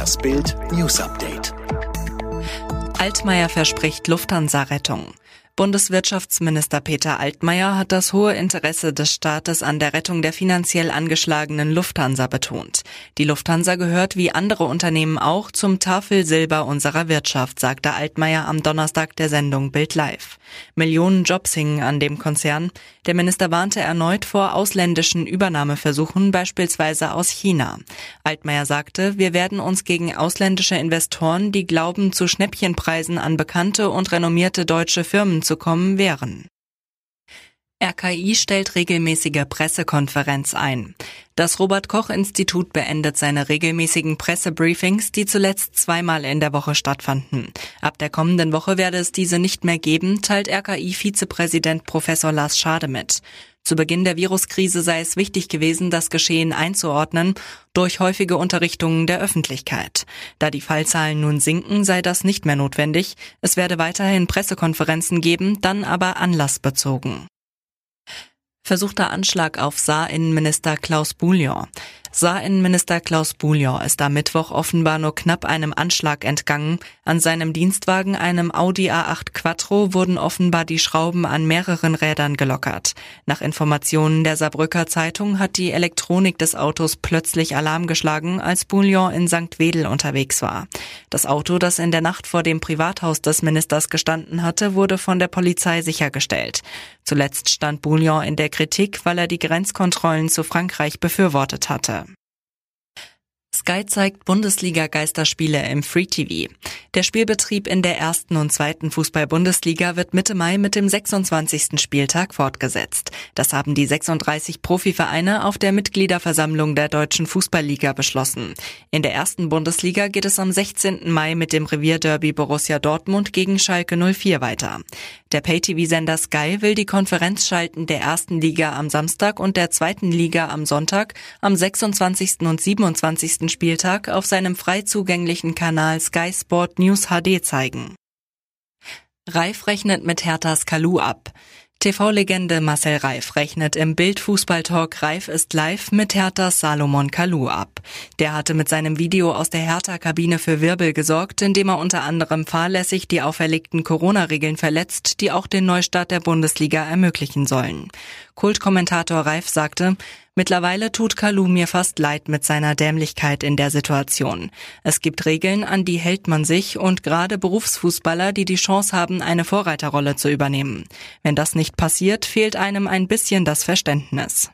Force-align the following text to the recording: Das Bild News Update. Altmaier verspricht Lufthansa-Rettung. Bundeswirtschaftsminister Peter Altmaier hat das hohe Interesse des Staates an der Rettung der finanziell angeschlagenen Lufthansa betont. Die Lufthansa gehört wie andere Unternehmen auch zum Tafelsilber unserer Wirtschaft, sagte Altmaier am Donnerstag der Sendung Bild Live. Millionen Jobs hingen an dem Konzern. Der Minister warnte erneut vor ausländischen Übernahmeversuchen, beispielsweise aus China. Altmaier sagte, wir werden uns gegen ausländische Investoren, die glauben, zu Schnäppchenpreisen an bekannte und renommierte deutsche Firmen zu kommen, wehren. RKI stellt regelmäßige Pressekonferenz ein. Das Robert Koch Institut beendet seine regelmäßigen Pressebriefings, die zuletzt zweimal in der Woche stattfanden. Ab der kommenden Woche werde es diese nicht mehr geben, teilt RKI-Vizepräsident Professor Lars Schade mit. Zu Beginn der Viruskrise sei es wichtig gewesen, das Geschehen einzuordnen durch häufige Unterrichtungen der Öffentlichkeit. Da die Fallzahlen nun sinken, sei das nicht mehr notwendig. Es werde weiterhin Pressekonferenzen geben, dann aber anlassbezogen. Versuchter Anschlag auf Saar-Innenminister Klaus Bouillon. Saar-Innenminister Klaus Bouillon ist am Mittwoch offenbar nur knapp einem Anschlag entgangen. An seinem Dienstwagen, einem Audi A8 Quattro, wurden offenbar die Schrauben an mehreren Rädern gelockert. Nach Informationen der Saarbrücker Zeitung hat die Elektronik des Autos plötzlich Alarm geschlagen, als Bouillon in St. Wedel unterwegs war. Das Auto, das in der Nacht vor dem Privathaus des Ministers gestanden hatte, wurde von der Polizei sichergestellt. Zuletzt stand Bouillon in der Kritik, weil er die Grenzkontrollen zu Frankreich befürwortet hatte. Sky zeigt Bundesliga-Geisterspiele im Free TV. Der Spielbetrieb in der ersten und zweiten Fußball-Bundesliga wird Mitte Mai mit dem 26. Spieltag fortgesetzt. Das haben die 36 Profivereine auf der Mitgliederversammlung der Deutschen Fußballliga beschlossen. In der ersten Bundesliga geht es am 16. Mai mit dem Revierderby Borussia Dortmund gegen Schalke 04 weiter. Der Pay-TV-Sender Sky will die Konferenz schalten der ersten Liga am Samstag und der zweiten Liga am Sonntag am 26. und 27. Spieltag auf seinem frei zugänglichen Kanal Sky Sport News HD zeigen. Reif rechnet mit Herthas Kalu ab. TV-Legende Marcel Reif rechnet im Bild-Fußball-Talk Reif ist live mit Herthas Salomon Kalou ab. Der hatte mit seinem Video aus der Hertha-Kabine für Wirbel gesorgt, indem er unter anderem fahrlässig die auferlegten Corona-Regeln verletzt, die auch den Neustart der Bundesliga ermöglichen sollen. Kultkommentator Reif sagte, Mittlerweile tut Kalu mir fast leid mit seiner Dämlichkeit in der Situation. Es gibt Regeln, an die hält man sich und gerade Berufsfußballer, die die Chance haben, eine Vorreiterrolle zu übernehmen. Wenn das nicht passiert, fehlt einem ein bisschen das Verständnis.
Das 0.00 0.16
Bild 0.16 0.56
News 0.72 0.98
Update. 0.98 1.52
Altmaier 2.98 3.50
verspricht 3.50 4.08
Lufthansa-Rettung. 4.08 5.12
Bundeswirtschaftsminister 5.56 6.80
Peter 6.80 7.20
Altmaier 7.20 7.76
hat 7.76 7.92
das 7.92 8.14
hohe 8.14 8.32
Interesse 8.32 8.94
des 8.94 9.12
Staates 9.12 9.62
an 9.62 9.78
der 9.78 9.92
Rettung 9.92 10.22
der 10.22 10.32
finanziell 10.32 10.90
angeschlagenen 10.90 11.70
Lufthansa 11.70 12.28
betont. 12.28 12.80
Die 13.18 13.24
Lufthansa 13.24 13.74
gehört 13.74 14.16
wie 14.16 14.32
andere 14.32 14.64
Unternehmen 14.64 15.18
auch 15.18 15.50
zum 15.50 15.80
Tafelsilber 15.80 16.64
unserer 16.64 17.08
Wirtschaft, 17.08 17.60
sagte 17.60 17.92
Altmaier 17.92 18.48
am 18.48 18.62
Donnerstag 18.62 19.16
der 19.16 19.28
Sendung 19.28 19.70
Bild 19.70 19.94
Live. 19.96 20.38
Millionen 20.74 21.24
Jobs 21.24 21.54
hingen 21.54 21.82
an 21.82 22.00
dem 22.00 22.18
Konzern. 22.18 22.70
Der 23.06 23.14
Minister 23.14 23.50
warnte 23.50 23.80
erneut 23.80 24.24
vor 24.24 24.54
ausländischen 24.54 25.26
Übernahmeversuchen, 25.26 26.30
beispielsweise 26.30 27.12
aus 27.12 27.30
China. 27.30 27.78
Altmaier 28.24 28.66
sagte, 28.66 29.18
wir 29.18 29.32
werden 29.32 29.60
uns 29.60 29.84
gegen 29.84 30.14
ausländische 30.14 30.76
Investoren, 30.76 31.52
die 31.52 31.66
glauben, 31.66 32.12
zu 32.12 32.28
Schnäppchenpreisen 32.28 33.18
an 33.18 33.36
bekannte 33.36 33.90
und 33.90 34.12
renommierte 34.12 34.66
deutsche 34.66 35.04
Firmen 35.04 35.42
zu 35.42 35.56
kommen, 35.56 35.98
wehren. 35.98 36.46
RKI 38.02 38.34
stellt 38.34 38.76
regelmäßige 38.76 39.44
Pressekonferenz 39.48 40.54
ein. 40.54 40.94
Das 41.36 41.58
Robert 41.58 41.88
Koch 41.88 42.08
Institut 42.08 42.72
beendet 42.72 43.18
seine 43.18 43.50
regelmäßigen 43.50 44.16
Pressebriefings, 44.16 45.12
die 45.12 45.26
zuletzt 45.26 45.76
zweimal 45.76 46.24
in 46.24 46.40
der 46.40 46.54
Woche 46.54 46.74
stattfanden. 46.74 47.52
Ab 47.82 47.98
der 47.98 48.08
kommenden 48.08 48.52
Woche 48.52 48.78
werde 48.78 48.96
es 48.96 49.12
diese 49.12 49.38
nicht 49.38 49.64
mehr 49.64 49.78
geben, 49.78 50.22
teilt 50.22 50.48
RKI-Vizepräsident 50.48 51.84
Professor 51.84 52.32
Lars 52.32 52.58
Schade 52.58 52.88
mit. 52.88 53.20
Zu 53.64 53.76
Beginn 53.76 54.04
der 54.04 54.16
Viruskrise 54.16 54.80
sei 54.80 55.00
es 55.00 55.16
wichtig 55.16 55.48
gewesen, 55.48 55.90
das 55.90 56.08
Geschehen 56.08 56.54
einzuordnen 56.54 57.34
durch 57.74 58.00
häufige 58.00 58.38
Unterrichtungen 58.38 59.06
der 59.06 59.20
Öffentlichkeit. 59.20 60.06
Da 60.38 60.50
die 60.50 60.62
Fallzahlen 60.62 61.20
nun 61.20 61.38
sinken, 61.38 61.84
sei 61.84 62.00
das 62.00 62.24
nicht 62.24 62.46
mehr 62.46 62.56
notwendig. 62.56 63.16
Es 63.42 63.58
werde 63.58 63.76
weiterhin 63.76 64.26
Pressekonferenzen 64.26 65.20
geben, 65.20 65.60
dann 65.60 65.84
aber 65.84 66.16
anlassbezogen. 66.16 67.28
Versuchter 68.70 69.10
Anschlag 69.10 69.58
auf 69.58 69.80
Saar-Innenminister 69.80 70.76
Klaus 70.76 71.12
Bouillon. 71.12 71.66
Saar-Innenminister 72.12 73.00
Klaus 73.00 73.34
Bouillon 73.34 73.80
ist 73.82 74.02
am 74.02 74.14
Mittwoch 74.14 74.50
offenbar 74.50 74.98
nur 74.98 75.14
knapp 75.14 75.44
einem 75.44 75.72
Anschlag 75.72 76.24
entgangen. 76.24 76.80
An 77.04 77.20
seinem 77.20 77.52
Dienstwagen, 77.52 78.16
einem 78.16 78.52
Audi 78.52 78.90
A8 78.90 79.32
Quattro, 79.32 79.94
wurden 79.94 80.18
offenbar 80.18 80.64
die 80.64 80.80
Schrauben 80.80 81.24
an 81.24 81.46
mehreren 81.46 81.94
Rädern 81.94 82.36
gelockert. 82.36 82.94
Nach 83.26 83.40
Informationen 83.40 84.24
der 84.24 84.36
Saarbrücker 84.36 84.86
Zeitung 84.86 85.38
hat 85.38 85.56
die 85.56 85.70
Elektronik 85.70 86.36
des 86.36 86.56
Autos 86.56 86.96
plötzlich 86.96 87.54
Alarm 87.54 87.86
geschlagen, 87.86 88.40
als 88.40 88.64
Bouillon 88.64 89.12
in 89.12 89.28
St. 89.28 89.60
Wedel 89.60 89.86
unterwegs 89.86 90.42
war. 90.42 90.66
Das 91.10 91.26
Auto, 91.26 91.58
das 91.58 91.78
in 91.78 91.92
der 91.92 92.00
Nacht 92.00 92.26
vor 92.26 92.42
dem 92.42 92.58
Privathaus 92.60 93.22
des 93.22 93.42
Ministers 93.42 93.88
gestanden 93.88 94.42
hatte, 94.42 94.74
wurde 94.74 94.98
von 94.98 95.20
der 95.20 95.28
Polizei 95.28 95.80
sichergestellt. 95.82 96.62
Zuletzt 97.04 97.48
stand 97.50 97.82
Bouillon 97.82 98.22
in 98.22 98.36
der 98.36 98.48
Kritik, 98.48 99.00
weil 99.04 99.18
er 99.18 99.26
die 99.28 99.38
Grenzkontrollen 99.38 100.28
zu 100.28 100.42
Frankreich 100.42 101.00
befürwortet 101.00 101.68
hatte. 101.68 101.99
Sky 103.70 103.86
zeigt 103.86 104.24
Bundesliga-Geisterspiele 104.24 105.64
im 105.70 105.84
Free 105.84 106.06
TV. 106.06 106.52
Der 106.94 107.04
Spielbetrieb 107.04 107.68
in 107.68 107.82
der 107.82 107.98
ersten 107.98 108.36
und 108.36 108.52
zweiten 108.52 108.90
Fußball-Bundesliga 108.90 109.94
wird 109.94 110.12
Mitte 110.12 110.34
Mai 110.34 110.58
mit 110.58 110.74
dem 110.74 110.88
26. 110.88 111.80
Spieltag 111.80 112.34
fortgesetzt. 112.34 113.12
Das 113.36 113.52
haben 113.52 113.76
die 113.76 113.86
36 113.86 114.60
Profivereine 114.60 115.44
auf 115.44 115.56
der 115.56 115.70
Mitgliederversammlung 115.70 116.74
der 116.74 116.88
Deutschen 116.88 117.26
Fußballliga 117.26 117.92
beschlossen. 117.92 118.54
In 118.90 119.02
der 119.02 119.14
ersten 119.14 119.50
Bundesliga 119.50 120.08
geht 120.08 120.24
es 120.24 120.40
am 120.40 120.50
16. 120.50 121.08
Mai 121.08 121.36
mit 121.36 121.52
dem 121.52 121.64
Revierderby 121.64 122.32
Borussia 122.32 122.80
Dortmund 122.80 123.32
gegen 123.32 123.60
Schalke 123.60 123.96
04 123.96 124.40
weiter. 124.40 124.80
Der 125.30 125.42
Pay-TV-Sender 125.42 126.16
Sky 126.16 126.56
will 126.60 126.74
die 126.74 126.86
Konferenz 126.86 127.46
schalten 127.46 127.86
der 127.86 128.00
ersten 128.00 128.40
Liga 128.40 128.76
am 128.76 128.90
Samstag 128.90 129.38
und 129.38 129.56
der 129.56 129.70
zweiten 129.70 130.10
Liga 130.10 130.48
am 130.48 130.66
Sonntag 130.66 131.14
am 131.40 131.54
26. 131.54 132.40
und 132.40 132.60
27. 132.60 133.48
Spieltag 133.60 134.08
auf 134.08 134.24
seinem 134.24 134.56
frei 134.56 134.80
zugänglichen 134.80 135.54
Kanal 135.54 136.00
Sky 136.00 136.32
Sport 136.32 136.78
News 136.78 137.08
HD 137.08 137.44
zeigen. 137.44 137.94
Reif 139.28 139.66
rechnet 139.66 140.02
mit 140.02 140.24
Herthas 140.24 140.64
Kalu 140.64 140.98
ab. 140.98 141.30
TV-Legende 141.78 142.62
Marcel 142.62 142.96
Reif 142.96 143.36
rechnet 143.36 143.76
im 143.76 143.96
Bild-Fußball-Talk 143.96 145.02
Reif 145.02 145.28
ist 145.28 145.52
live 145.52 145.92
mit 145.92 146.14
Herthas 146.14 146.60
Salomon 146.60 147.10
Kalou 147.10 147.48
ab. 147.48 147.82
Der 148.18 148.32
hatte 148.32 148.54
mit 148.54 148.70
seinem 148.70 148.98
Video 148.98 149.32
aus 149.32 149.50
der 149.50 149.60
Hertha-Kabine 149.60 150.38
für 150.38 150.62
Wirbel 150.62 150.94
gesorgt, 150.94 151.42
indem 151.42 151.68
er 151.68 151.78
unter 151.78 152.02
anderem 152.02 152.46
fahrlässig 152.46 153.08
die 153.08 153.20
auferlegten 153.20 153.84
Corona-Regeln 153.84 154.56
verletzt, 154.56 155.20
die 155.20 155.32
auch 155.32 155.46
den 155.46 155.66
Neustart 155.66 156.10
der 156.10 156.20
Bundesliga 156.20 156.82
ermöglichen 156.84 157.46
sollen. 157.46 157.88
Kultkommentator 158.34 159.20
Reif 159.20 159.50
sagte, 159.50 159.96
Mittlerweile 160.40 160.90
tut 160.90 161.16
Kalu 161.18 161.48
mir 161.48 161.66
fast 161.66 161.98
leid 161.98 162.30
mit 162.30 162.44
seiner 162.44 162.74
Dämlichkeit 162.74 163.42
in 163.42 163.58
der 163.58 163.70
Situation. 163.70 164.50
Es 164.82 165.02
gibt 165.02 165.26
Regeln, 165.26 165.64
an 165.64 165.84
die 165.84 165.98
hält 165.98 166.28
man 166.28 166.46
sich 166.46 166.78
und 166.78 167.02
gerade 167.02 167.36
Berufsfußballer, 167.36 168.32
die 168.32 168.46
die 168.46 168.54
Chance 168.54 168.96
haben, 168.96 169.20
eine 169.20 169.44
Vorreiterrolle 169.44 170.16
zu 170.16 170.30
übernehmen. 170.30 170.86
Wenn 171.22 171.34
das 171.34 171.54
nicht 171.54 171.76
passiert, 171.76 172.24
fehlt 172.24 172.56
einem 172.56 172.86
ein 172.86 173.06
bisschen 173.06 173.44
das 173.44 173.64
Verständnis. 173.64 174.50